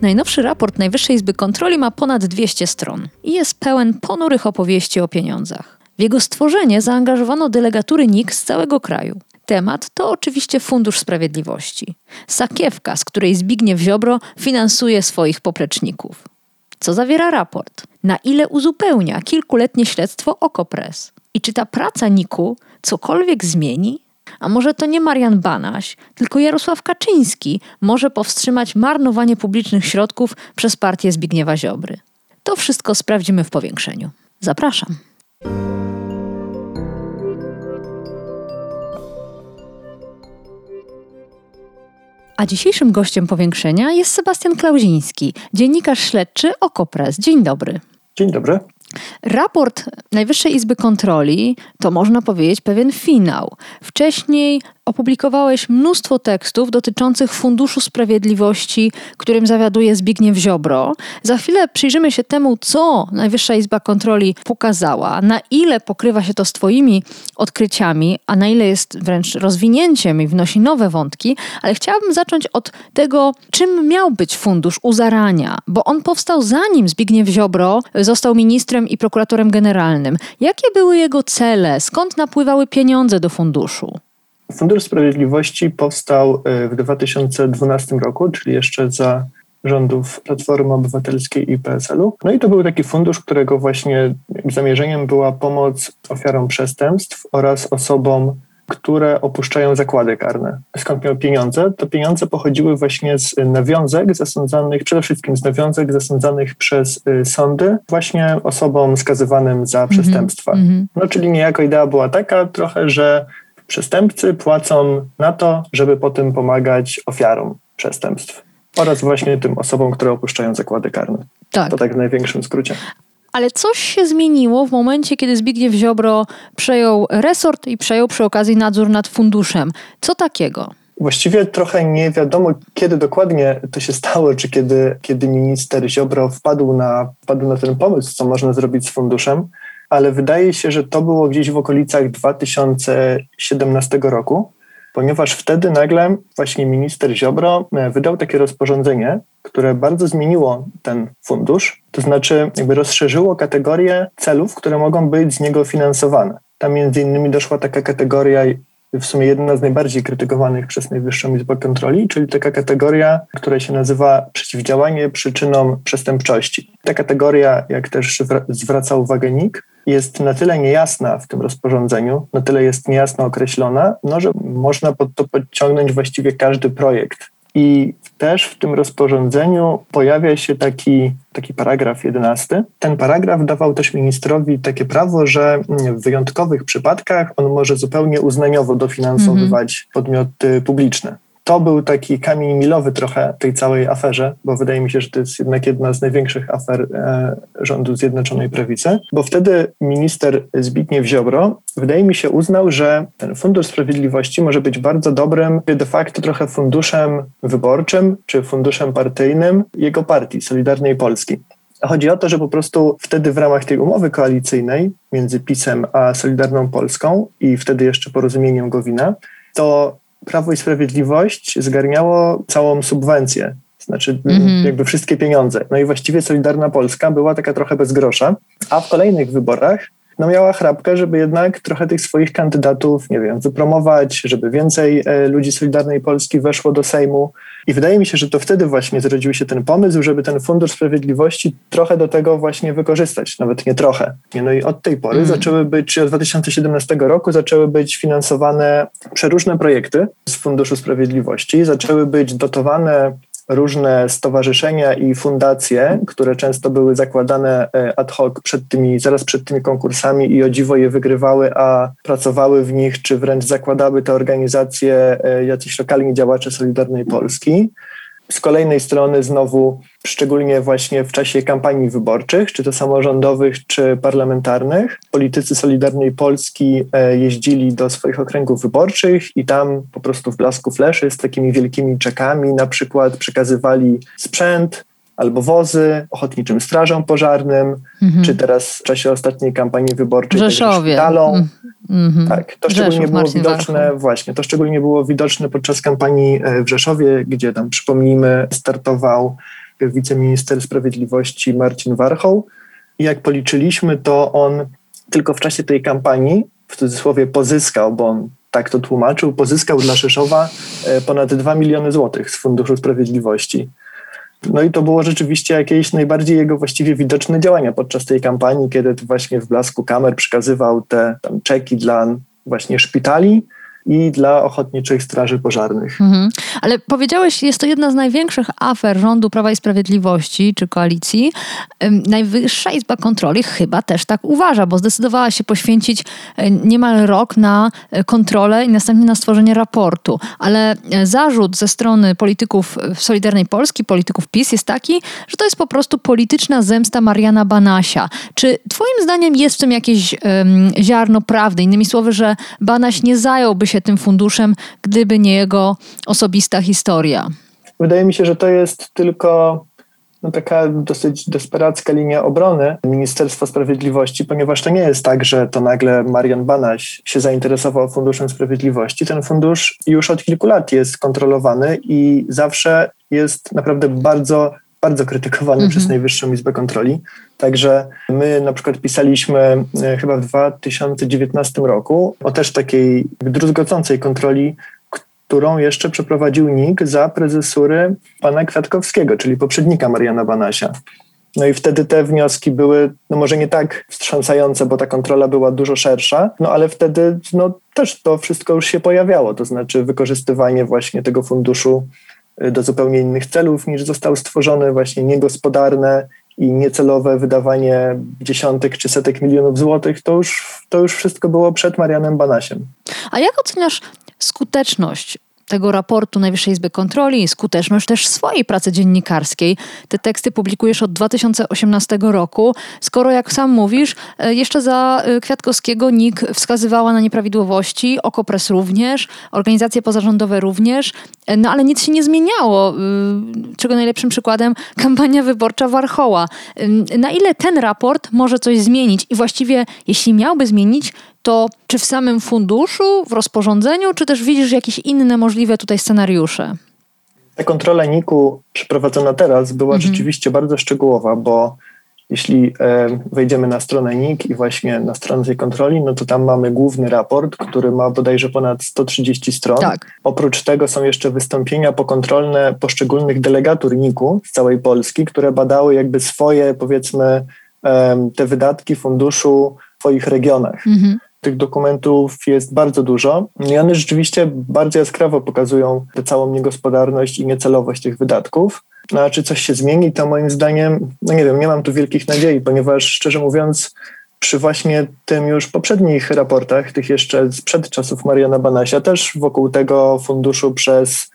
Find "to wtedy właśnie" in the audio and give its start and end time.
238.30-239.00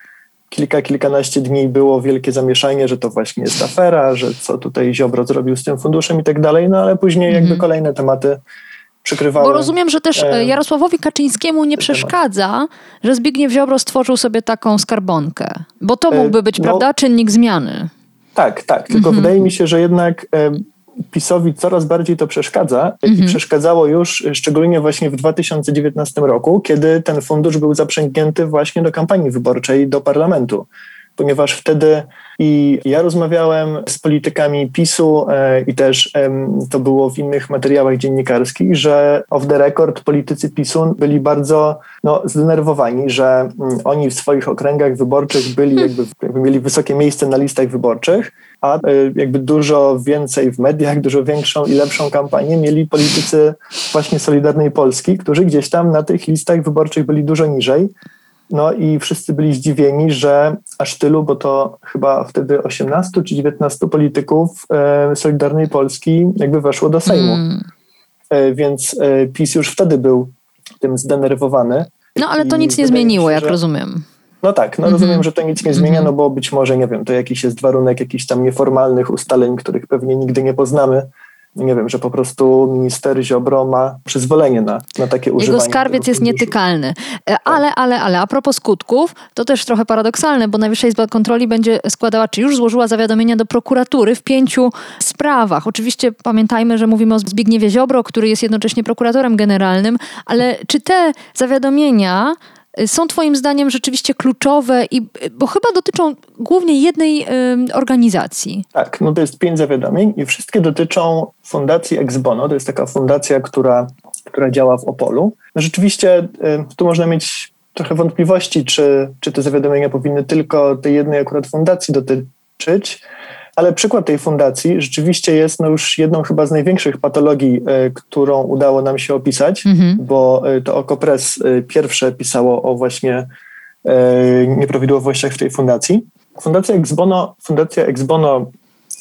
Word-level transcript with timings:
kilka, 0.50 0.82
kilkanaście 0.82 1.42
dni 1.42 1.68
było 1.68 2.02
wielkie 2.02 2.32
zamieszanie, 2.32 2.88
że 2.88 2.98
to 2.98 3.10
właśnie 3.10 3.44
jest 3.44 3.62
afera, 3.62 4.16
że 4.16 4.28
co 4.42 4.58
tutaj 4.58 4.94
Ziobro 4.94 5.26
zrobił 5.26 5.56
z 5.56 5.64
tym 5.64 5.80
funduszem 5.80 6.20
i 6.20 6.24
tak 6.24 6.42
dalej, 6.42 6.70
no 6.70 6.78
ale 6.78 6.98
później 6.98 7.34
jakby 7.34 7.52
mhm. 7.52 7.60
kolejne 7.60 7.94
tematy 7.94 8.38
Bo 9.34 9.54
rozumiem, 9.54 9.90
że 9.90 10.02
też 10.02 10.24
e, 10.24 10.46
Jarosławowi 10.46 11.00
Kaczyńskiemu 11.00 11.66
nie 11.66 11.78
przeszkadza, 11.78 12.68
że 13.04 13.16
Zbigniew 13.16 13.52
Ziobro 13.52 13.80
stworzył 13.80 14.18
sobie 14.18 14.42
taką 14.42 14.78
skarbonkę. 14.78 15.48
Bo 15.82 15.98
to 15.98 16.12
e, 16.12 16.18
mógłby 16.18 16.44
być, 16.44 16.60
no, 16.60 16.64
prawda, 16.64 16.94
czynnik 16.94 17.32
zmiany. 17.32 17.90
Tak, 18.34 18.64
tak. 18.64 18.88
Tylko 18.88 19.10
mhm. 19.10 19.16
wydaje 19.16 19.42
mi 19.42 19.52
się, 19.52 19.68
że 19.68 19.82
jednak 19.82 20.28
e, 20.36 20.52
PiSowi 21.12 21.54
coraz 21.54 21.86
bardziej 21.86 22.18
to 22.18 22.28
przeszkadza 22.28 22.92
mhm. 23.02 23.24
i 23.24 23.28
przeszkadzało 23.28 23.86
już 23.86 24.24
szczególnie 24.34 24.82
właśnie 24.82 25.10
w 25.10 25.16
2019 25.16 26.22
roku, 26.22 26.60
kiedy 26.60 27.02
ten 27.02 27.22
fundusz 27.22 27.58
był 27.58 27.74
zaprzęgnięty 27.74 28.46
właśnie 28.46 28.82
do 28.82 28.92
kampanii 28.92 29.32
wyborczej 29.32 29.88
do 29.88 30.02
parlamentu 30.02 30.68
ponieważ 31.16 31.54
wtedy 31.54 32.04
i 32.40 32.80
ja 32.86 33.02
rozmawiałem 33.02 33.84
z 33.88 34.00
politykami 34.00 34.72
PiSu 34.72 35.26
e, 35.30 35.62
i 35.62 35.74
też 35.74 36.14
to 36.70 36.80
było 36.80 37.10
w 37.10 37.18
innych 37.18 37.50
materiałach 37.50 37.98
dziennikarskich, 37.98 38.76
że 38.76 39.24
off 39.30 39.48
the 39.48 39.58
record 39.58 40.02
politycy 40.02 40.50
PiSu 40.50 40.96
byli 40.98 41.20
bardzo 41.20 41.80
no, 42.04 42.22
zdenerwowani, 42.26 43.10
że 43.10 43.50
mm, 43.60 43.78
oni 43.84 44.10
w 44.10 44.14
swoich 44.14 44.48
okręgach 44.48 44.96
wyborczych 44.96 45.56
byli 45.56 45.76
jakby, 45.76 46.06
jakby 46.22 46.40
mieli 46.40 46.60
wysokie 46.60 46.96
miejsce 46.96 47.28
na 47.28 47.38
listach 47.38 47.68
wyborczych, 47.68 48.32
a 48.62 48.76
e, 48.76 48.80
jakby 49.16 49.40
dużo 49.40 50.00
więcej 50.00 50.52
w 50.52 50.60
mediach, 50.60 51.02
dużo 51.02 51.24
większą 51.24 51.66
i 51.66 51.72
lepszą 51.72 52.10
kampanię 52.10 52.58
mieli 52.58 52.88
politycy 52.88 53.54
właśnie 53.92 54.20
Solidarnej 54.20 54.72
Polski, 54.72 55.18
którzy 55.18 55.46
gdzieś 55.46 55.70
tam 55.70 55.92
na 55.92 56.04
tych 56.04 56.28
listach 56.28 56.64
wyborczych 56.64 57.06
byli 57.06 57.24
dużo 57.24 57.46
niżej. 57.46 57.90
No 58.52 58.74
i 58.74 59.00
wszyscy 59.00 59.34
byli 59.34 59.54
zdziwieni, 59.54 60.12
że 60.12 60.56
aż 60.78 60.98
tylu, 60.98 61.24
bo 61.24 61.36
to 61.36 61.78
chyba 61.82 62.24
wtedy 62.24 62.64
18 62.64 63.24
czy 63.24 63.36
19 63.36 63.88
polityków 63.88 64.66
e, 64.74 65.16
Solidarnej 65.16 65.70
Polski 65.70 66.28
jakby 66.36 66.62
weszło 66.62 66.90
do 66.90 67.00
Sejmu. 67.00 67.34
Mm. 67.34 67.64
Więc 68.54 68.96
e, 69.02 69.28
PiS 69.28 69.56
już 69.56 69.72
wtedy 69.72 69.98
był 69.98 70.28
tym 70.80 70.98
zdenerwowany. 70.98 71.86
No 72.16 72.28
ale 72.30 72.46
to 72.46 72.58
nic 72.58 72.78
nie 72.78 72.88
zmieniło, 72.88 73.30
się, 73.30 73.34
jak 73.34 73.44
że... 73.44 73.50
rozumiem. 73.50 74.04
No 74.44 74.54
tak, 74.54 74.80
no 74.80 74.90
rozumiem, 74.90 75.24
że 75.24 75.32
to 75.32 75.42
nic 75.42 75.66
nie 75.66 75.74
zmienia, 75.74 76.02
no 76.02 76.14
bo 76.14 76.30
być 76.30 76.52
może, 76.52 76.78
nie 76.78 76.88
wiem, 76.88 77.06
to 77.06 77.14
jakiś 77.14 77.44
jest 77.44 77.62
warunek 77.62 78.00
jakichś 78.00 78.26
tam 78.26 78.44
nieformalnych 78.44 79.10
ustaleń, 79.10 79.56
których 79.56 79.88
pewnie 79.88 80.16
nigdy 80.16 80.44
nie 80.44 80.54
poznamy 80.54 81.02
nie 81.56 81.76
wiem, 81.76 81.90
że 81.90 82.00
po 82.00 82.12
prostu 82.12 82.70
minister 82.74 83.24
Ziobro 83.24 83.66
ma 83.66 83.96
przyzwolenie 84.06 84.62
na, 84.62 84.82
na 85.00 85.08
takie 85.08 85.30
Jego 85.30 85.38
używanie. 85.38 85.58
Jego 85.58 85.72
skarbiec 85.72 86.08
jest 86.08 86.22
nietykalny. 86.22 86.94
E, 87.30 87.36
ale, 87.44 87.76
ale, 87.76 88.02
ale, 88.02 88.20
a 88.20 88.28
propos 88.28 88.56
skutków, 88.56 89.16
to 89.34 89.46
też 89.46 89.66
trochę 89.66 89.86
paradoksalne, 89.86 90.48
bo 90.48 90.58
Najwyższa 90.58 90.88
Izba 90.88 91.08
Kontroli 91.08 91.48
będzie 91.48 91.80
składała, 91.90 92.28
czy 92.28 92.42
już 92.42 92.56
złożyła 92.56 92.88
zawiadomienia 92.88 93.36
do 93.36 93.46
prokuratury 93.46 94.16
w 94.16 94.24
pięciu 94.24 94.70
sprawach. 95.00 95.68
Oczywiście 95.68 96.12
pamiętajmy, 96.12 96.78
że 96.78 96.88
mówimy 96.88 97.16
o 97.16 97.20
Zbigniewie 97.20 97.70
Ziobro, 97.70 98.04
który 98.04 98.30
jest 98.30 98.44
jednocześnie 98.44 98.84
prokuratorem 98.84 99.36
generalnym, 99.36 99.98
ale 100.26 100.58
czy 100.68 100.82
te 100.82 101.12
zawiadomienia 101.34 102.36
są 102.86 103.08
Twoim 103.08 103.36
zdaniem 103.36 103.70
rzeczywiście 103.70 104.14
kluczowe, 104.14 104.86
i, 104.92 105.02
bo 105.32 105.48
chyba 105.48 105.70
dotyczą 105.76 106.16
głównie 106.40 106.82
jednej 106.82 107.22
y, 107.70 107.74
organizacji? 107.74 108.66
Tak, 108.74 109.02
no 109.02 109.14
to 109.14 109.22
jest 109.22 109.40
pięć 109.40 109.58
zawiadomień 109.58 110.14
i 110.18 110.26
wszystkie 110.26 110.62
dotyczą 110.62 111.32
Fundacji 111.44 112.00
Exbono. 112.00 112.48
To 112.48 112.54
jest 112.54 112.68
taka 112.68 112.86
fundacja, 112.86 113.40
która, 113.40 113.88
która 114.24 114.52
działa 114.52 114.78
w 114.78 114.84
Opolu. 114.84 115.32
No 115.56 115.62
rzeczywiście 115.62 116.20
y, 116.20 116.76
tu 116.76 116.86
można 116.86 117.06
mieć 117.06 117.54
trochę 117.74 117.96
wątpliwości, 117.96 118.66
czy, 118.66 119.14
czy 119.20 119.32
te 119.32 119.42
zawiadomienia 119.42 119.90
powinny 119.90 120.24
tylko 120.24 120.76
tej 120.76 120.96
jednej 120.96 121.20
akurat 121.20 121.48
fundacji 121.48 121.94
dotyczyć, 121.94 123.02
ale 123.56 123.74
przykład 123.74 124.06
tej 124.06 124.18
fundacji 124.18 124.82
rzeczywiście 124.82 125.36
jest 125.36 125.60
no 125.60 125.70
już 125.70 125.98
jedną 125.98 126.24
chyba 126.24 126.46
z 126.46 126.52
największych 126.52 126.98
patologii, 126.98 127.62
e, 127.66 127.90
którą 127.90 128.44
udało 128.44 128.82
nam 128.82 129.00
się 129.00 129.16
opisać, 129.16 129.66
mhm. 129.66 129.98
bo 130.00 130.44
e, 130.46 130.62
to 130.62 130.76
Okopres 130.76 131.40
e, 131.42 131.62
pierwsze 131.62 132.12
pisało 132.12 132.64
o 132.64 132.76
właśnie 132.76 133.28
nieprawidłowościach 134.48 135.34
w 135.34 135.38
tej 135.38 135.52
fundacji. 135.52 136.02
Fundacja 136.42 136.76
Exbono, 136.76 137.36
Fundacja 137.44 137.86
Exbono 137.86 138.46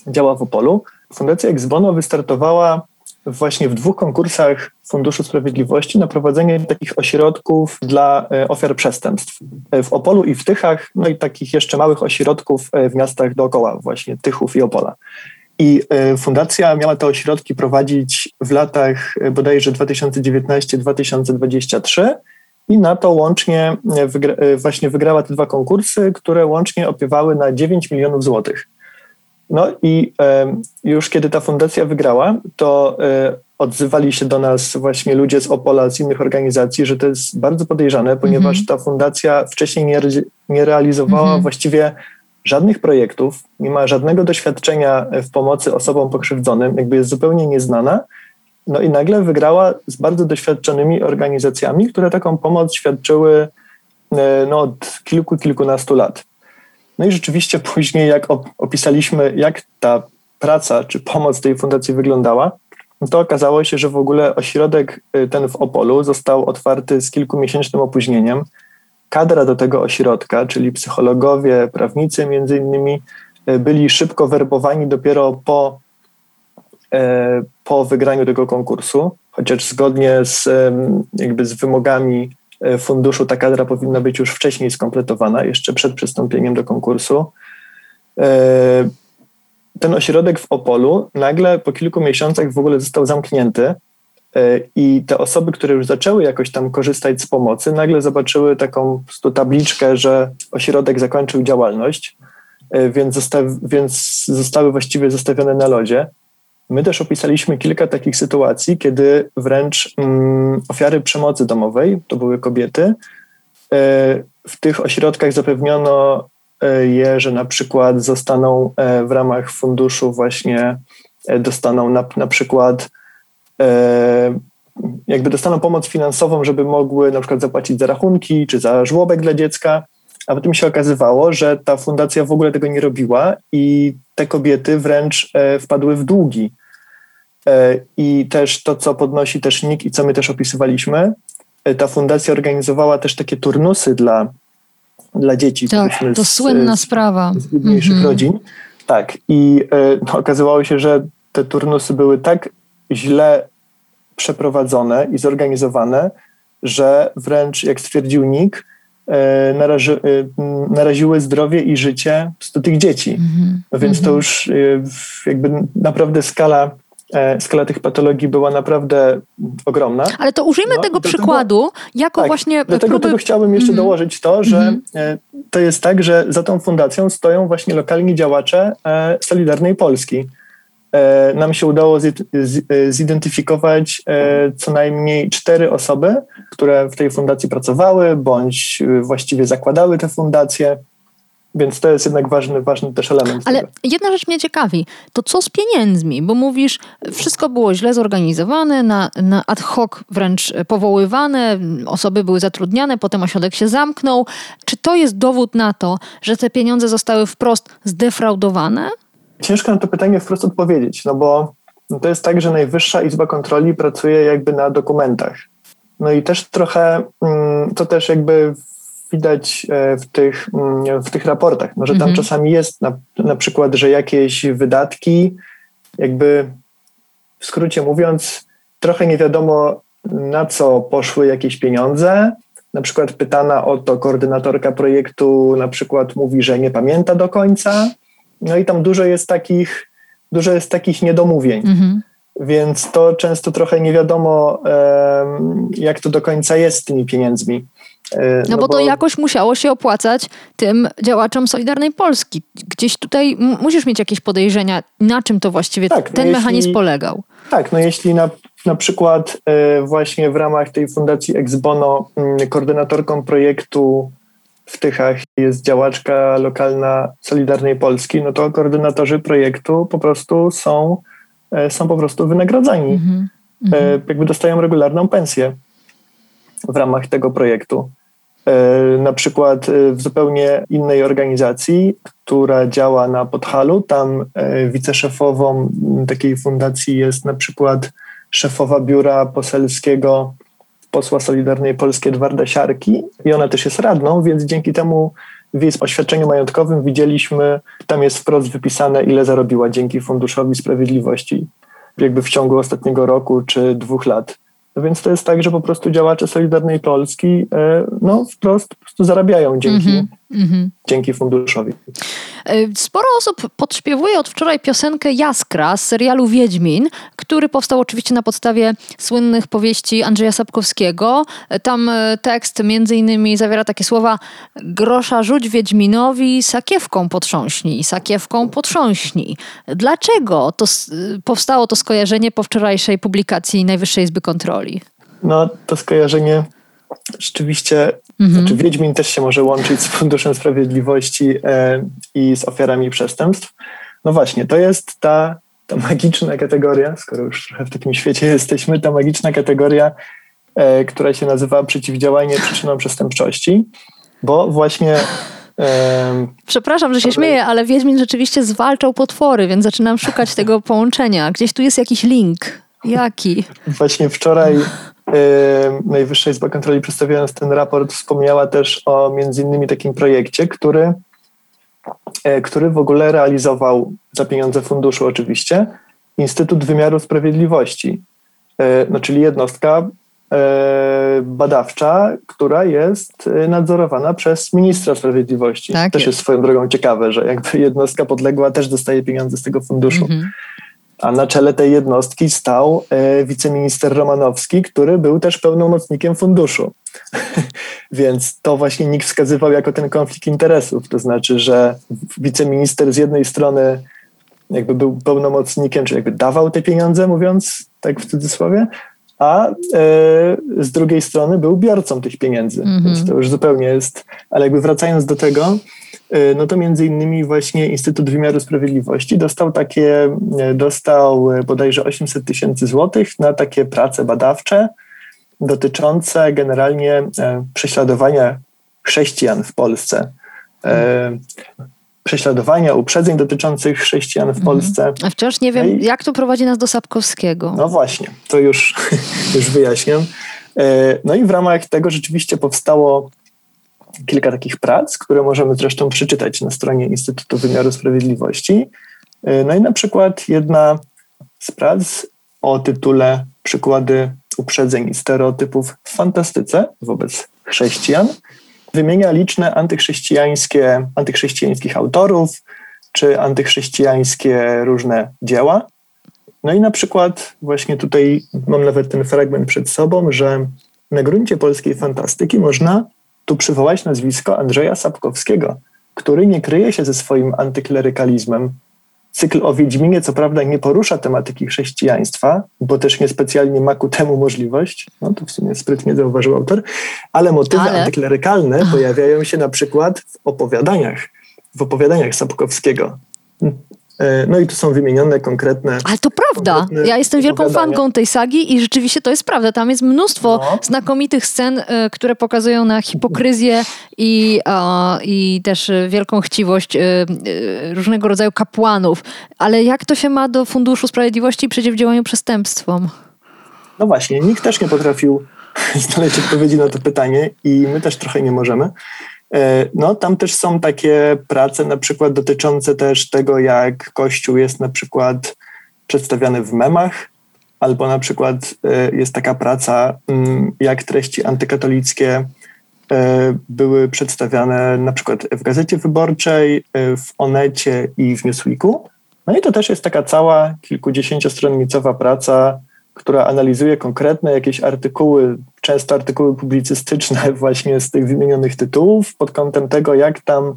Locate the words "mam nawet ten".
468.47-469.04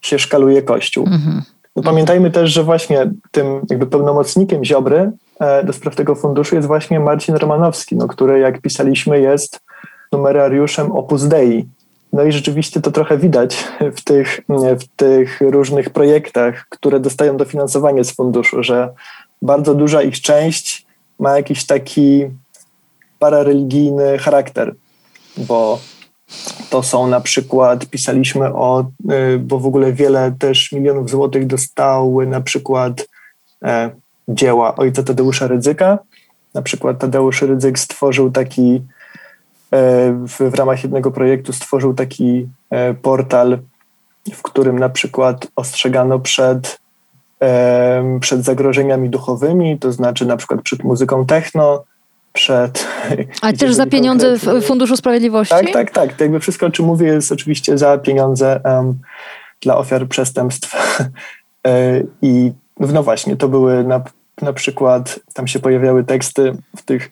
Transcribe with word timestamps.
się 0.00 0.18
szkaluje 0.18 0.62
Kościół. 0.62 1.06
Mhm. 1.06 1.42
No 1.76 1.82
pamiętajmy 1.82 2.30
też, 2.30 2.50
że 2.50 2.64
właśnie 2.64 3.10
tym 3.30 3.60
jakby 3.70 3.86
pełnomocnikiem 3.86 4.64
Ziobry 4.64 5.10
e, 5.40 5.64
do 5.64 5.72
spraw 5.72 5.96
tego 5.96 6.14
funduszu 6.14 6.54
jest 6.56 6.68
właśnie 6.68 7.00
Marcin 7.00 7.34
Romanowski, 7.34 7.96
no, 7.96 8.08
który 8.08 8.38
jak 8.38 8.60
pisaliśmy 8.60 9.20
jest 9.20 9.60
numerariuszem 10.12 10.92
Opus 10.92 11.24
Dei. 11.24 11.68
No 12.12 12.24
i 12.24 12.32
rzeczywiście 12.32 12.80
to 12.80 12.90
trochę 12.90 13.18
widać 13.18 13.64
w 13.96 14.04
tych, 14.04 14.40
w 14.80 14.96
tych 14.96 15.40
różnych 15.40 15.90
projektach, 15.90 16.66
które 16.68 17.00
dostają 17.00 17.36
dofinansowanie 17.36 18.04
z 18.04 18.14
funduszu, 18.14 18.62
że 18.62 18.88
bardzo 19.42 19.74
duża 19.74 20.02
ich 20.02 20.20
część 20.20 20.87
ma 21.18 21.36
jakiś 21.36 21.66
taki 21.66 22.24
parareligijny 23.18 24.18
charakter, 24.18 24.74
bo 25.36 25.78
to 26.70 26.82
są 26.82 27.06
na 27.06 27.20
przykład, 27.20 27.86
pisaliśmy 27.86 28.54
o, 28.54 28.84
y, 29.34 29.38
bo 29.38 29.58
w 29.58 29.66
ogóle 29.66 29.92
wiele 29.92 30.32
też 30.38 30.72
milionów 30.72 31.10
złotych 31.10 31.46
dostały 31.46 32.26
na 32.26 32.40
przykład 32.40 33.08
e, 33.64 33.90
dzieła 34.28 34.76
ojca 34.76 35.02
Tadeusza 35.02 35.46
Rydzyka. 35.46 35.98
Na 36.54 36.62
przykład 36.62 36.98
Tadeusz 36.98 37.42
Rydzyk 37.42 37.78
stworzył 37.78 38.30
taki, 38.30 38.82
e, 39.70 40.12
w, 40.12 40.50
w 40.50 40.54
ramach 40.54 40.82
jednego 40.82 41.10
projektu 41.10 41.52
stworzył 41.52 41.94
taki 41.94 42.48
e, 42.70 42.94
portal, 42.94 43.58
w 44.34 44.42
którym 44.42 44.78
na 44.78 44.88
przykład 44.88 45.46
ostrzegano 45.56 46.18
przed, 46.18 46.78
przed 48.20 48.44
zagrożeniami 48.44 49.10
duchowymi, 49.10 49.78
to 49.78 49.92
znaczy 49.92 50.26
na 50.26 50.36
przykład 50.36 50.62
przed 50.62 50.84
muzyką 50.84 51.26
techno, 51.26 51.84
przed. 52.32 52.86
A 53.42 53.52
też 53.60 53.74
za 53.74 53.86
pieniądze 53.86 54.36
w 54.38 54.62
Funduszu 54.62 54.96
Sprawiedliwości? 54.96 55.54
Tak, 55.54 55.70
tak, 55.72 55.90
tak. 55.90 56.12
To 56.12 56.24
jakby 56.24 56.40
wszystko, 56.40 56.66
o 56.66 56.70
czym 56.70 56.86
mówię, 56.86 57.06
jest 57.06 57.32
oczywiście 57.32 57.78
za 57.78 57.98
pieniądze 57.98 58.60
um, 58.64 58.98
dla 59.60 59.76
ofiar 59.76 60.08
przestępstw. 60.08 60.76
E, 61.66 62.02
I 62.22 62.52
no 62.80 63.02
właśnie, 63.02 63.36
to 63.36 63.48
były 63.48 63.84
na, 63.84 64.02
na 64.42 64.52
przykład, 64.52 65.20
tam 65.34 65.46
się 65.46 65.58
pojawiały 65.58 66.04
teksty 66.04 66.52
w 66.76 66.82
tych, 66.82 67.10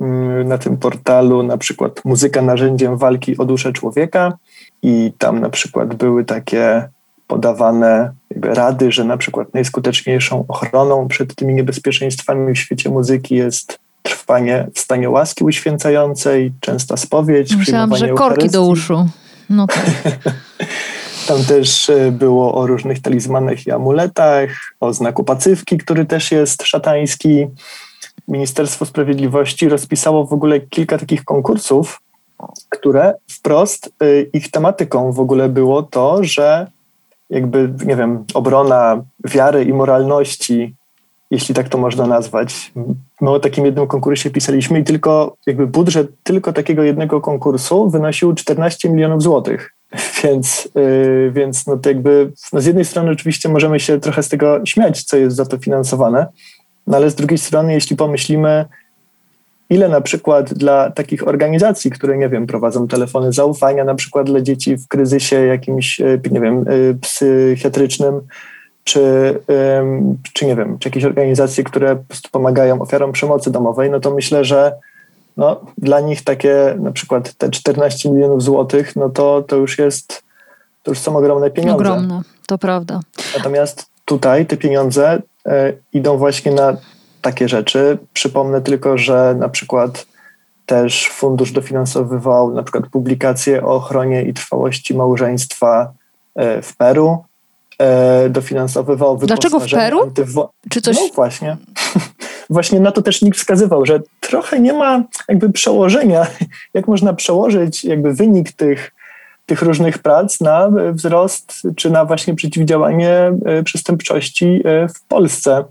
mm, 0.00 0.48
na 0.48 0.58
tym 0.58 0.76
portalu, 0.76 1.42
na 1.42 1.58
przykład 1.58 2.04
muzyka 2.04 2.42
narzędziem 2.42 2.96
walki 2.96 3.38
o 3.38 3.44
duszę 3.44 3.72
człowieka 3.72 4.32
i 4.82 5.12
tam 5.18 5.40
na 5.40 5.50
przykład 5.50 5.94
były 5.94 6.24
takie 6.24 6.88
podawane 7.28 8.12
rady, 8.42 8.92
że 8.92 9.04
na 9.04 9.16
przykład 9.16 9.54
najskuteczniejszą 9.54 10.44
ochroną 10.48 11.08
przed 11.08 11.34
tymi 11.34 11.54
niebezpieczeństwami 11.54 12.54
w 12.54 12.58
świecie 12.58 12.90
muzyki 12.90 13.34
jest 13.34 13.78
trwanie 14.02 14.66
w 14.74 14.80
stanie 14.80 15.10
łaski 15.10 15.44
uświęcającej, 15.44 16.52
częsta 16.60 16.96
spowiedź, 16.96 17.56
Myślałam, 17.56 17.96
że 17.96 18.08
korki 18.08 18.50
do 18.50 18.66
uszu. 18.66 19.08
No 19.50 19.66
tak. 19.66 19.86
Tam 21.28 21.44
też 21.44 21.90
e, 21.90 22.12
było 22.12 22.54
o 22.54 22.66
różnych 22.66 23.02
talizmanach 23.02 23.66
i 23.66 23.70
amuletach, 23.70 24.50
o 24.80 24.92
znaku 24.92 25.24
pacywki, 25.24 25.78
który 25.78 26.06
też 26.06 26.32
jest 26.32 26.62
szatański. 26.62 27.46
Ministerstwo 28.28 28.86
Sprawiedliwości 28.86 29.68
rozpisało 29.68 30.26
w 30.26 30.32
ogóle 30.32 30.60
kilka 30.60 30.98
takich 30.98 31.24
konkursów, 31.24 32.00
które 32.68 33.14
wprost 33.30 33.86
e, 33.86 34.20
ich 34.20 34.50
tematyką 34.50 35.12
w 35.12 35.20
ogóle 35.20 35.48
było 35.48 35.82
to, 35.82 36.24
że 36.24 36.66
jakby, 37.30 37.74
nie 37.84 37.96
wiem, 37.96 38.24
obrona 38.34 39.02
wiary 39.24 39.64
i 39.64 39.72
moralności 39.72 40.74
jeśli 41.30 41.54
tak 41.54 41.68
to 41.68 41.78
można 41.78 42.06
nazwać. 42.06 42.72
My 43.20 43.30
o 43.30 43.40
takim 43.40 43.66
jednym 43.66 43.86
konkursie 43.86 44.30
pisaliśmy 44.30 44.80
i 44.80 44.84
tylko 44.84 45.36
jakby 45.46 45.66
budżet 45.66 46.10
tylko 46.22 46.52
takiego 46.52 46.82
jednego 46.82 47.20
konkursu 47.20 47.90
wynosił 47.90 48.34
14 48.34 48.90
milionów 48.90 49.22
złotych. 49.22 49.74
Więc, 50.22 50.68
yy, 50.74 51.30
więc 51.34 51.66
no 51.66 51.76
to 51.76 51.88
jakby 51.88 52.32
no 52.52 52.60
z 52.60 52.66
jednej 52.66 52.84
strony 52.84 53.10
oczywiście 53.10 53.48
możemy 53.48 53.80
się 53.80 54.00
trochę 54.00 54.22
z 54.22 54.28
tego 54.28 54.66
śmiać, 54.66 55.02
co 55.02 55.16
jest 55.16 55.36
za 55.36 55.46
to 55.46 55.58
finansowane, 55.58 56.26
no 56.86 56.96
ale 56.96 57.10
z 57.10 57.14
drugiej 57.14 57.38
strony, 57.38 57.72
jeśli 57.72 57.96
pomyślimy, 57.96 58.64
ile 59.70 59.88
na 59.88 60.00
przykład 60.00 60.54
dla 60.54 60.90
takich 60.90 61.28
organizacji, 61.28 61.90
które, 61.90 62.18
nie 62.18 62.28
wiem, 62.28 62.46
prowadzą 62.46 62.88
telefony 62.88 63.32
zaufania, 63.32 63.84
na 63.84 63.94
przykład 63.94 64.26
dla 64.26 64.40
dzieci 64.40 64.76
w 64.76 64.88
kryzysie 64.88 65.46
jakimś, 65.46 66.00
y, 66.00 66.20
nie 66.30 66.40
wiem, 66.40 66.68
y, 66.68 66.98
psychiatrycznym, 67.00 68.20
czy, 68.84 69.38
czy 70.32 70.46
nie 70.46 70.56
wiem, 70.56 70.78
czy 70.78 70.88
jakieś 70.88 71.04
organizacje, 71.04 71.64
które 71.64 71.96
pomagają 72.32 72.82
ofiarom 72.82 73.12
przemocy 73.12 73.50
domowej, 73.50 73.90
no 73.90 74.00
to 74.00 74.14
myślę, 74.14 74.44
że 74.44 74.72
no, 75.36 75.60
dla 75.78 76.00
nich 76.00 76.24
takie 76.24 76.74
na 76.78 76.92
przykład 76.92 77.34
te 77.34 77.50
14 77.50 78.10
milionów 78.10 78.42
złotych, 78.42 78.96
no 78.96 79.08
to, 79.08 79.42
to 79.42 79.56
już 79.56 79.78
jest, 79.78 80.22
to 80.82 80.90
już 80.90 80.98
są 80.98 81.16
ogromne 81.16 81.50
pieniądze. 81.50 81.74
Ogromne, 81.74 82.22
to 82.46 82.58
prawda. 82.58 83.00
Natomiast 83.36 83.86
tutaj 84.04 84.46
te 84.46 84.56
pieniądze 84.56 85.22
e, 85.46 85.72
idą 85.92 86.16
właśnie 86.16 86.52
na 86.52 86.76
takie 87.20 87.48
rzeczy. 87.48 87.98
Przypomnę 88.12 88.60
tylko, 88.60 88.98
że 88.98 89.34
na 89.38 89.48
przykład 89.48 90.06
też 90.68 91.08
fundusz 91.08 91.52
dofinansowywał 91.52 92.54
na 92.54 92.62
przykład 92.62 92.86
publikacje 92.86 93.64
o 93.64 93.74
ochronie 93.74 94.22
i 94.22 94.34
trwałości 94.34 94.94
małżeństwa 94.94 95.92
e, 96.34 96.62
w 96.62 96.76
Peru, 96.76 97.24
e, 97.78 98.28
dofinansowywał 98.30 99.16
Dlaczego 99.16 99.60
w 99.60 99.70
Peru? 99.70 100.00
Antywo- 100.00 100.48
Czy 100.70 100.80
coś... 100.80 100.96
No 100.96 101.08
właśnie. 101.14 101.56
właśnie 102.50 102.80
na 102.80 102.92
to 102.92 103.02
też 103.02 103.22
nikt 103.22 103.38
wskazywał, 103.38 103.86
że 103.86 104.00
trochę 104.20 104.60
nie 104.60 104.72
ma 104.72 105.04
jakby 105.28 105.52
przełożenia, 105.52 106.26
jak 106.74 106.88
można 106.88 107.12
przełożyć 107.12 107.84
jakby 107.84 108.14
wynik 108.14 108.52
tych, 108.52 108.92
tych 109.46 109.62
różnych 109.62 109.98
prac 109.98 110.40
na 110.40 110.70
wzrost 110.92 111.62
czy 111.76 111.90
na 111.90 112.04
właśnie 112.04 112.34
przeciwdziałanie 112.34 113.32
e, 113.44 113.62
przestępczości 113.62 114.62
w 114.94 115.00
Polsce. 115.08 115.64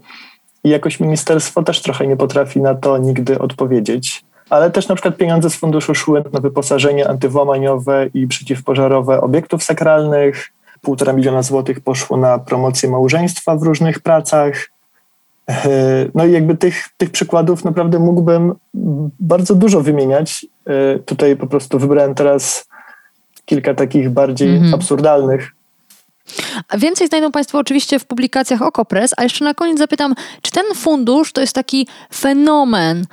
I 0.67 0.69
jakoś 0.69 0.99
ministerstwo 0.99 1.63
też 1.63 1.81
trochę 1.81 2.07
nie 2.07 2.17
potrafi 2.17 2.61
na 2.61 2.75
to 2.75 2.97
nigdy 2.97 3.39
odpowiedzieć. 3.39 4.25
Ale 4.49 4.71
też 4.71 4.87
na 4.87 4.95
przykład 4.95 5.17
pieniądze 5.17 5.49
z 5.49 5.55
funduszu 5.55 5.95
szły 5.95 6.23
na 6.33 6.39
wyposażenie 6.39 7.09
antywłamaniowe 7.09 8.07
i 8.13 8.27
przeciwpożarowe 8.27 9.21
obiektów 9.21 9.63
sakralnych, 9.63 10.53
półtora 10.81 11.13
miliona 11.13 11.43
złotych 11.43 11.79
poszło 11.79 12.17
na 12.17 12.39
promocję 12.39 12.89
małżeństwa 12.89 13.55
w 13.55 13.63
różnych 13.63 13.99
pracach. 13.99 14.69
No 16.15 16.25
i 16.25 16.31
jakby 16.31 16.57
tych, 16.57 16.89
tych 16.97 17.11
przykładów 17.11 17.65
naprawdę 17.65 17.99
mógłbym 17.99 18.53
bardzo 19.19 19.55
dużo 19.55 19.81
wymieniać. 19.81 20.45
E, 20.65 20.99
tutaj 20.99 21.35
po 21.35 21.47
prostu 21.47 21.79
wybrałem 21.79 22.15
teraz 22.15 22.67
kilka 23.45 23.73
takich 23.73 24.09
bardziej 24.09 24.57
mm 24.57 24.63
-hmm. 24.63 24.75
absurdalnych. 24.75 25.56
Więcej 26.77 27.07
znajdą 27.07 27.31
Państwo 27.31 27.57
oczywiście 27.57 27.99
w 27.99 28.05
publikacjach 28.05 28.61
Okopres, 28.61 29.11
a 29.17 29.23
jeszcze 29.23 29.45
na 29.45 29.53
koniec 29.53 29.77
zapytam, 29.77 30.15
czy 30.41 30.51
ten 30.51 30.65
fundusz 30.75 31.31
to 31.33 31.41
jest 31.41 31.55
taki 31.55 31.87
fenomen, 32.13 33.05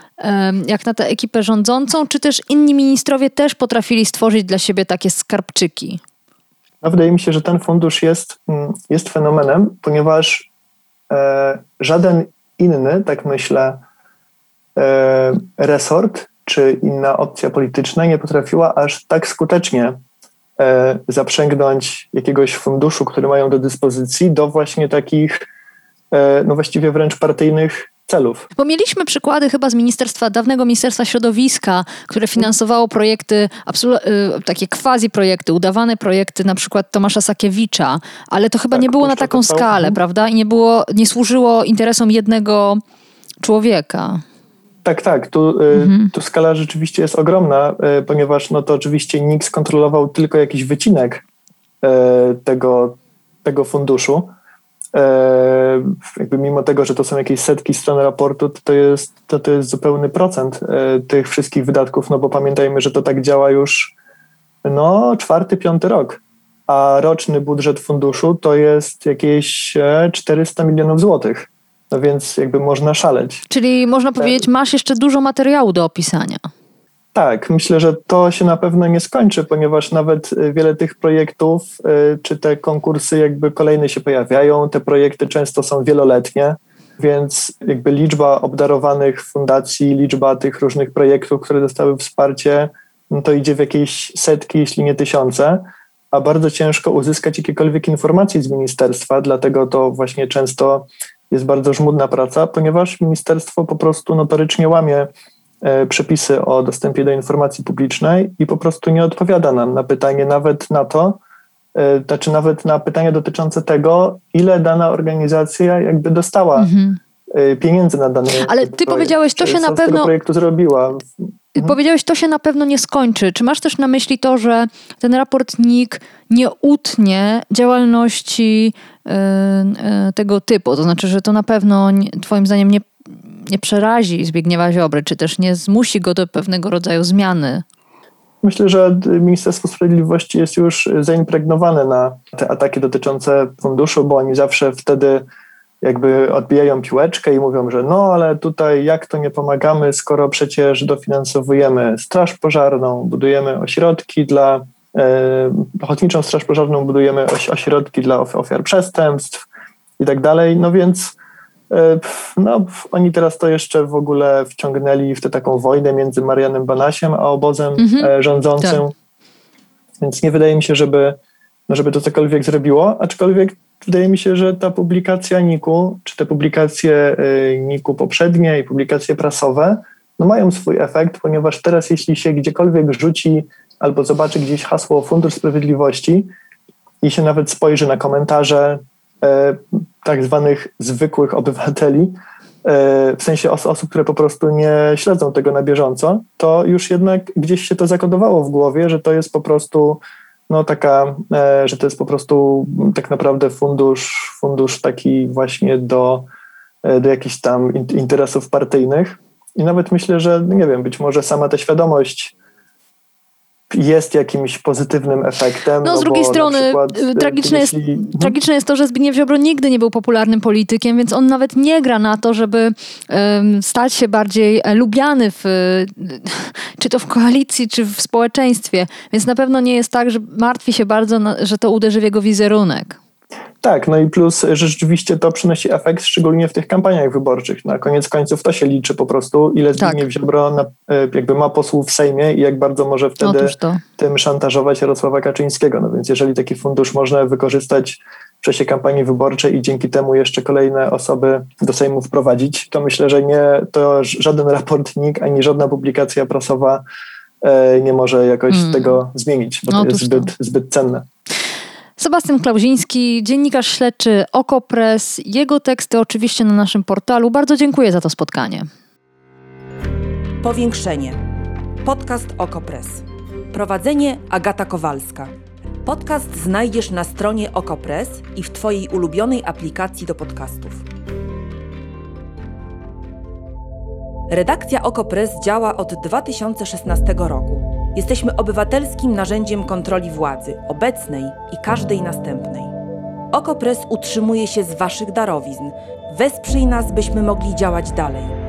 jak 0.66 0.86
na 0.86 0.94
tę 0.94 1.06
ekipę 1.06 1.42
rządzącą, 1.42 2.06
czy 2.06 2.20
też 2.20 2.42
inni 2.48 2.74
ministrowie 2.74 3.30
też 3.30 3.54
potrafili 3.54 4.06
stworzyć 4.06 4.44
dla 4.44 4.58
siebie 4.58 4.86
takie 4.86 5.10
skarbczyki? 5.10 6.00
No, 6.82 6.90
wydaje 6.90 7.12
mi 7.12 7.20
się, 7.20 7.32
że 7.32 7.42
ten 7.42 7.60
fundusz 7.60 8.02
jest, 8.02 8.38
mm, 8.48 8.72
jest 8.90 9.08
fenomenem, 9.08 9.76
ponieważ 9.82 10.50
e, 11.12 11.58
żaden 11.80 12.24
inny, 12.58 13.04
tak 13.06 13.24
myślę, 13.24 13.78
e, 14.78 15.32
resort 15.58 16.26
czy 16.44 16.78
inna 16.82 17.16
opcja 17.16 17.50
polityczna 17.50 18.06
nie 18.06 18.18
potrafiła 18.18 18.74
aż 18.74 19.04
tak 19.04 19.28
skutecznie 19.28 19.92
zaprzęgnąć 21.08 22.08
jakiegoś 22.12 22.56
funduszu, 22.56 23.04
który 23.04 23.28
mają 23.28 23.50
do 23.50 23.58
dyspozycji, 23.58 24.30
do 24.30 24.48
właśnie 24.48 24.88
takich, 24.88 25.40
e, 26.10 26.44
no 26.46 26.54
właściwie 26.54 26.92
wręcz 26.92 27.18
partyjnych 27.18 27.94
celów. 28.06 28.48
Bo 28.56 28.64
mieliśmy 28.64 29.04
przykłady 29.04 29.50
chyba 29.50 29.70
z 29.70 29.74
ministerstwa, 29.74 30.30
dawnego 30.30 30.64
Ministerstwa 30.64 31.04
Środowiska, 31.04 31.84
które 32.06 32.26
finansowało 32.28 32.88
projekty, 32.88 33.34
y, 33.34 34.42
takie 34.44 34.68
quasi 34.68 35.10
projekty, 35.10 35.52
udawane 35.52 35.96
projekty 35.96 36.44
na 36.44 36.54
przykład 36.54 36.90
Tomasza 36.90 37.20
Sakiewicza, 37.20 37.98
ale 38.28 38.50
to 38.50 38.58
chyba 38.58 38.76
tak, 38.76 38.82
nie 38.82 38.90
było 38.90 39.06
na 39.06 39.16
taką 39.16 39.42
skalę, 39.42 39.88
mhm. 39.88 39.94
prawda? 39.94 40.28
I 40.28 40.34
nie 40.34 40.46
było, 40.46 40.84
nie 40.94 41.06
służyło 41.06 41.64
interesom 41.64 42.10
jednego 42.10 42.76
człowieka. 43.40 44.20
Tak, 44.84 45.02
tak. 45.02 45.26
Tu, 45.26 45.62
y, 45.62 45.82
mhm. 45.82 46.10
tu 46.12 46.20
skala 46.20 46.54
rzeczywiście 46.54 47.02
jest 47.02 47.18
ogromna, 47.18 47.74
y, 47.98 48.02
ponieważ 48.02 48.50
no 48.50 48.62
to 48.62 48.74
oczywiście 48.74 49.20
NIK 49.20 49.44
skontrolował 49.44 50.08
tylko 50.08 50.38
jakiś 50.38 50.64
wycinek 50.64 51.24
tego, 52.44 52.96
tego 53.42 53.64
funduszu. 53.64 54.28
Jakby 56.16 56.38
mimo 56.38 56.62
tego, 56.62 56.84
że 56.84 56.94
to 56.94 57.04
są 57.04 57.18
jakieś 57.18 57.40
setki 57.40 57.74
stron 57.74 57.98
raportu, 57.98 58.48
to, 58.48 58.60
to, 58.64 58.72
jest, 58.72 59.12
to, 59.26 59.38
to 59.38 59.50
jest 59.50 59.70
zupełny 59.70 60.08
procent 60.08 60.60
tych 61.08 61.28
wszystkich 61.28 61.64
wydatków, 61.64 62.10
no 62.10 62.18
bo 62.18 62.28
pamiętajmy, 62.28 62.80
że 62.80 62.90
to 62.90 63.02
tak 63.02 63.22
działa 63.22 63.50
już 63.50 63.96
no 64.64 65.16
czwarty, 65.16 65.56
piąty 65.56 65.88
rok. 65.88 66.20
A 66.66 66.96
roczny 67.00 67.40
budżet 67.40 67.80
funduszu 67.80 68.34
to 68.34 68.54
jest 68.54 69.06
jakieś 69.06 69.76
400 70.12 70.62
e, 70.62 70.66
milionów 70.66 71.00
złotych. 71.00 71.48
No 71.94 72.00
więc 72.00 72.36
jakby 72.36 72.60
można 72.60 72.94
szaleć. 72.94 73.42
Czyli 73.48 73.86
można 73.86 74.12
powiedzieć, 74.12 74.48
masz 74.48 74.72
jeszcze 74.72 74.94
dużo 74.94 75.20
materiału 75.20 75.72
do 75.72 75.84
opisania. 75.84 76.36
Tak, 77.12 77.50
myślę, 77.50 77.80
że 77.80 77.94
to 78.06 78.30
się 78.30 78.44
na 78.44 78.56
pewno 78.56 78.86
nie 78.86 79.00
skończy, 79.00 79.44
ponieważ 79.44 79.92
nawet 79.92 80.32
y, 80.32 80.52
wiele 80.52 80.74
tych 80.74 80.94
projektów, 80.94 81.62
y, 82.14 82.18
czy 82.22 82.38
te 82.38 82.56
konkursy 82.56 83.18
jakby 83.18 83.50
kolejne 83.50 83.88
się 83.88 84.00
pojawiają, 84.00 84.68
te 84.68 84.80
projekty 84.80 85.28
często 85.28 85.62
są 85.62 85.84
wieloletnie, 85.84 86.54
więc 87.00 87.52
jakby 87.66 87.92
liczba 87.92 88.40
obdarowanych 88.40 89.24
fundacji, 89.24 89.94
liczba 89.94 90.36
tych 90.36 90.60
różnych 90.60 90.92
projektów, 90.92 91.40
które 91.40 91.60
dostały 91.60 91.96
wsparcie, 91.96 92.68
no 93.10 93.22
to 93.22 93.32
idzie 93.32 93.54
w 93.54 93.58
jakieś 93.58 94.12
setki, 94.16 94.58
jeśli 94.58 94.84
nie 94.84 94.94
tysiące, 94.94 95.64
a 96.10 96.20
bardzo 96.20 96.50
ciężko 96.50 96.90
uzyskać 96.90 97.38
jakiekolwiek 97.38 97.88
informacje 97.88 98.42
z 98.42 98.50
ministerstwa, 98.50 99.20
dlatego 99.20 99.66
to 99.66 99.90
właśnie 99.90 100.28
często 100.28 100.86
jest 101.30 101.44
bardzo 101.44 101.74
żmudna 101.74 102.08
praca, 102.08 102.46
ponieważ 102.46 103.00
ministerstwo 103.00 103.64
po 103.64 103.76
prostu 103.76 104.14
notorycznie 104.14 104.68
łamie 104.68 105.06
E, 105.64 105.86
przepisy 105.86 106.44
o 106.44 106.62
dostępie 106.62 107.04
do 107.04 107.10
informacji 107.10 107.64
publicznej 107.64 108.34
i 108.38 108.46
po 108.46 108.56
prostu 108.56 108.90
nie 108.90 109.04
odpowiada 109.04 109.52
nam 109.52 109.74
na 109.74 109.84
pytanie 109.84 110.26
nawet 110.26 110.70
na 110.70 110.84
to, 110.84 111.18
e, 111.74 112.02
znaczy 112.06 112.32
nawet 112.32 112.64
na 112.64 112.78
pytanie 112.78 113.12
dotyczące 113.12 113.62
tego, 113.62 114.18
ile 114.34 114.60
dana 114.60 114.90
organizacja 114.90 115.80
jakby 115.80 116.10
dostała 116.10 116.60
mhm. 116.60 116.98
E, 117.34 117.56
pieniędzy 117.56 117.98
na 117.98 118.08
dany 118.08 118.28
Ale 118.48 118.66
ty 118.66 118.86
powiedziałeś, 118.86 119.34
to 119.34 119.46
się 119.46 119.60
na 119.60 119.72
pewno 119.72 120.04
projektu 120.04 120.32
zrobiła. 120.32 120.86
Mhm. 120.88 121.68
Powiedziałeś, 121.68 122.04
to 122.04 122.14
się 122.14 122.28
na 122.28 122.38
pewno 122.38 122.64
nie 122.64 122.78
skończy. 122.78 123.32
Czy 123.32 123.44
masz 123.44 123.60
też 123.60 123.78
na 123.78 123.88
myśli 123.88 124.18
to, 124.18 124.38
że 124.38 124.66
ten 124.98 125.14
raport 125.14 125.58
NIK 125.58 126.00
nie 126.30 126.50
utnie 126.50 127.42
działalności 127.50 128.74
yy, 129.06 129.12
yy, 129.12 130.12
tego 130.14 130.40
typu? 130.40 130.76
To 130.76 130.82
znaczy, 130.82 131.08
że 131.08 131.22
to 131.22 131.32
na 131.32 131.42
pewno 131.42 131.90
nie, 131.90 132.10
twoim 132.10 132.46
zdaniem 132.46 132.70
nie 132.70 132.80
nie 133.50 133.58
przerazi 133.58 134.24
Zbigniewa 134.24 134.72
Ziobry, 134.72 135.02
czy 135.02 135.16
też 135.16 135.38
nie 135.38 135.56
zmusi 135.56 136.00
go 136.00 136.14
do 136.14 136.26
pewnego 136.26 136.70
rodzaju 136.70 137.04
zmiany? 137.04 137.62
Myślę, 138.42 138.68
że 138.68 138.98
Ministerstwo 139.06 139.68
Sprawiedliwości 139.68 140.38
jest 140.38 140.56
już 140.56 140.88
zaimpregnowane 141.00 141.84
na 141.84 142.12
te 142.36 142.50
ataki 142.50 142.80
dotyczące 142.80 143.46
funduszu, 143.62 144.04
bo 144.04 144.16
oni 144.16 144.34
zawsze 144.34 144.72
wtedy 144.72 145.24
jakby 145.84 146.32
odbijają 146.32 146.82
piłeczkę 146.82 147.34
i 147.34 147.40
mówią, 147.40 147.70
że 147.70 147.82
no 147.82 148.12
ale 148.12 148.36
tutaj 148.36 148.84
jak 148.84 149.06
to 149.06 149.18
nie 149.18 149.30
pomagamy, 149.30 149.92
skoro 149.92 150.28
przecież 150.28 150.84
dofinansowujemy 150.84 151.98
Straż 151.98 152.38
Pożarną, 152.38 153.04
budujemy 153.04 153.58
ośrodki 153.58 154.26
dla, 154.26 154.60
e, 154.98 155.52
Ochotniczą 155.82 156.22
Straż 156.22 156.44
Pożarną 156.44 156.84
budujemy 156.84 157.26
ośrodki 157.50 158.02
dla 158.02 158.20
ofiar 158.20 158.62
przestępstw 158.62 159.46
i 160.00 160.04
tak 160.04 160.20
dalej, 160.20 160.56
no 160.56 160.72
więc 160.72 161.16
E, 161.74 161.98
no, 162.36 162.66
oni 162.92 163.12
teraz 163.12 163.38
to 163.38 163.48
jeszcze 163.48 163.86
w 163.86 163.94
ogóle 163.94 164.44
wciągnęli 164.44 165.14
w 165.14 165.20
tę 165.20 165.30
taką 165.30 165.58
wojnę 165.58 165.92
między 165.92 166.22
Marianem 166.22 166.64
Banasiem 166.64 167.14
a 167.14 167.18
obozem 167.18 167.74
mhm. 167.78 168.04
E, 168.04 168.22
rządzącym. 168.22 168.70
Tak. 168.70 168.96
Więc 170.02 170.22
nie 170.22 170.30
wydaje 170.30 170.56
mi 170.56 170.62
się, 170.62 170.74
żeby, 170.74 171.14
no, 171.68 171.76
żeby 171.76 171.92
to 171.92 172.00
cokolwiek 172.00 172.44
zrobiło, 172.44 172.96
aczkolwiek 173.00 173.56
wydaje 173.84 174.08
mi 174.08 174.18
się, 174.18 174.36
że 174.36 174.54
ta 174.54 174.70
publikacja 174.70 175.40
Niku, 175.40 175.98
czy 176.04 176.16
te 176.16 176.26
publikacje 176.26 177.16
e, 177.18 177.58
Niku 177.58 177.94
poprzednie 177.94 178.58
i 178.58 178.64
publikacje 178.64 179.16
prasowe, 179.16 179.76
no 180.18 180.26
mają 180.26 180.50
swój 180.50 180.78
efekt, 180.78 181.20
ponieważ 181.20 181.62
teraz 181.62 181.90
jeśli 181.90 182.16
się 182.16 182.32
gdziekolwiek 182.32 182.92
rzuci 182.92 183.44
albo 183.78 184.04
zobaczy 184.04 184.38
gdzieś 184.38 184.64
hasło 184.64 185.02
Fundusz 185.02 185.34
Sprawiedliwości 185.34 186.26
i 187.02 187.10
się 187.10 187.22
nawet 187.22 187.50
spojrzy 187.50 187.86
na 187.86 187.96
komentarze 187.96 188.78
E, 189.24 189.56
tak 190.04 190.24
zwanych 190.24 190.68
zwykłych 190.78 191.34
obywateli, 191.34 192.12
e, 192.64 193.16
w 193.16 193.22
sensie 193.22 193.50
os 193.50 193.66
osób, 193.66 193.90
które 193.90 194.04
po 194.04 194.14
prostu 194.14 194.50
nie 194.50 194.72
śledzą 194.94 195.32
tego 195.32 195.52
na 195.52 195.62
bieżąco, 195.62 196.20
to 196.36 196.64
już 196.64 196.90
jednak 196.90 197.32
gdzieś 197.36 197.68
się 197.68 197.76
to 197.76 197.86
zakodowało 197.86 198.44
w 198.44 198.50
głowie, 198.50 198.90
że 198.90 199.00
to 199.00 199.12
jest 199.12 199.32
po 199.32 199.40
prostu 199.40 200.00
no 200.50 200.64
taka, 200.64 201.16
e, 201.34 201.68
że 201.68 201.76
to 201.76 201.86
jest 201.86 201.98
po 201.98 202.06
prostu 202.06 202.66
tak 202.94 203.10
naprawdę 203.10 203.50
fundusz, 203.50 204.36
fundusz 204.40 204.80
taki 204.80 205.28
właśnie 205.28 205.78
do, 205.78 206.24
do 207.00 207.08
jakichś 207.08 207.40
tam 207.40 207.72
interesów 207.74 208.50
partyjnych. 208.50 209.18
I 209.56 209.64
nawet 209.64 209.92
myślę, 209.92 210.20
że 210.20 210.44
nie 210.48 210.66
wiem, 210.66 210.82
być 210.82 211.00
może 211.00 211.22
sama 211.22 211.48
ta 211.48 211.58
świadomość 211.58 212.36
jest 213.74 214.14
jakimś 214.14 214.58
pozytywnym 214.58 215.26
efektem. 215.26 215.84
No, 215.84 215.92
no 215.92 215.98
z 215.98 216.00
drugiej 216.00 216.24
strony 216.24 216.58
przykład, 216.58 216.98
y, 216.98 217.14
tragiczne, 217.14 217.58
jest, 217.58 217.74
mhm. 217.74 218.06
tragiczne 218.20 218.54
jest 218.54 218.66
to, 218.66 218.76
że 218.76 218.88
Zbigniew 218.88 219.16
Ziobro 219.16 219.36
nigdy 219.36 219.70
nie 219.70 219.78
był 219.78 219.90
popularnym 219.90 220.40
politykiem, 220.40 220.96
więc 220.98 221.12
on 221.12 221.26
nawet 221.26 221.56
nie 221.56 221.82
gra 221.82 221.98
na 221.98 222.16
to, 222.16 222.34
żeby 222.34 222.72
um, 223.10 223.62
stać 223.62 223.92
się 223.92 224.08
bardziej 224.08 224.60
e, 224.64 224.74
lubiany 224.74 225.30
w, 225.30 225.44
czy 226.80 226.88
to 226.88 226.98
w 226.98 227.06
koalicji, 227.06 227.68
czy 227.68 227.84
w 227.84 228.00
społeczeństwie. 228.00 228.86
Więc 229.12 229.26
na 229.26 229.34
pewno 229.34 229.60
nie 229.60 229.74
jest 229.74 229.92
tak, 229.92 230.10
że 230.10 230.18
martwi 230.38 230.72
się 230.72 230.86
bardzo, 230.86 231.20
że 231.42 231.58
to 231.58 231.70
uderzy 231.70 232.00
w 232.00 232.02
jego 232.02 232.22
wizerunek. 232.22 233.03
Tak, 233.64 233.88
no 233.88 233.98
i 233.98 234.10
plus, 234.10 234.46
że 234.52 234.68
rzeczywiście 234.68 235.16
to 235.16 235.32
przynosi 235.32 235.72
efekt, 235.72 236.04
szczególnie 236.04 236.48
w 236.48 236.52
tych 236.52 236.66
kampaniach 236.66 237.12
wyborczych. 237.12 237.64
Na 237.64 237.78
koniec 237.78 238.08
końców 238.08 238.42
to 238.42 238.52
się 238.52 238.66
liczy 238.66 238.94
po 238.94 239.06
prostu, 239.06 239.52
ile 239.52 239.74
tak. 239.74 239.90
Zbigniew 239.90 240.12
Ziobro 240.12 240.50
na, 240.50 240.62
e, 240.62 241.00
jakby 241.14 241.34
ma 241.34 241.50
posłów 241.50 241.88
w 241.88 241.92
Sejmie 241.92 242.34
i 242.34 242.40
jak 242.40 242.58
bardzo 242.58 242.88
może 242.88 243.10
wtedy 243.10 243.46
tym 243.96 244.18
szantażować 244.18 244.80
Jarosława 244.80 245.20
Kaczyńskiego. 245.20 245.80
No 245.80 245.90
więc 245.90 246.08
jeżeli 246.08 246.34
taki 246.34 246.54
fundusz 246.54 246.94
można 246.94 247.24
wykorzystać 247.24 248.00
w 248.40 248.44
czasie 248.44 248.64
kampanii 248.64 249.04
wyborczej 249.04 249.56
i 249.56 249.62
dzięki 249.62 249.88
temu 249.88 250.14
jeszcze 250.14 250.42
kolejne 250.42 250.90
osoby 250.90 251.40
do 251.62 251.72
Sejmu 251.72 252.02
wprowadzić, 252.02 252.68
to 252.68 252.80
myślę, 252.80 253.10
że 253.10 253.22
nie, 253.22 253.42
to 253.72 254.04
żaden 254.04 254.48
raportnik 254.48 255.22
ani 255.22 255.42
żadna 255.42 255.68
publikacja 255.68 256.26
prasowa 256.26 256.82
e, 257.42 257.80
nie 257.80 257.92
może 257.92 258.26
jakoś 258.26 258.56
mm. 258.56 258.72
tego 258.72 259.10
zmienić, 259.14 259.60
bo 259.64 259.72
to 259.72 259.84
jest 259.84 260.00
zbyt, 260.00 260.36
zbyt 260.40 260.70
cenne. 260.70 261.13
Sebastian 262.04 262.40
Klauziński, 262.40 263.22
dziennikarz 263.22 263.66
śledczy 263.66 264.24
Okopres. 264.32 265.20
Jego 265.24 265.60
teksty 265.60 265.98
oczywiście 265.98 266.44
na 266.44 266.54
naszym 266.54 266.84
portalu. 266.84 267.30
Bardzo 267.30 267.56
dziękuję 267.56 267.92
za 267.92 268.00
to 268.00 268.10
spotkanie. 268.10 268.62
Powiększenie. 270.42 271.12
Podcast 271.84 272.26
Okopres. 272.38 272.86
Prowadzenie 273.52 274.18
Agata 274.30 274.64
Kowalska. 274.64 275.28
Podcast 275.84 276.36
znajdziesz 276.36 276.90
na 276.90 277.04
stronie 277.04 277.52
Okopres 277.52 278.08
i 278.36 278.42
w 278.42 278.50
Twojej 278.50 278.88
ulubionej 278.88 279.42
aplikacji 279.44 280.06
do 280.06 280.14
podcastów. 280.14 280.72
Redakcja 284.30 284.82
Okopres 284.82 285.30
działa 285.44 285.76
od 285.76 285.94
2016 286.02 287.14
roku. 287.16 287.83
Jesteśmy 287.96 288.36
obywatelskim 288.36 289.14
narzędziem 289.14 289.64
kontroli 289.64 290.10
władzy, 290.10 290.62
obecnej 290.68 291.24
i 291.52 291.56
każdej 291.62 292.02
następnej. 292.02 292.62
Okopres 293.32 293.78
utrzymuje 293.88 294.46
się 294.46 294.64
z 294.64 294.74
Waszych 294.74 295.12
darowizn. 295.12 295.70
Wesprzyj 296.16 296.66
nas, 296.66 296.92
byśmy 296.92 297.22
mogli 297.22 297.54
działać 297.54 297.92
dalej. 297.92 298.43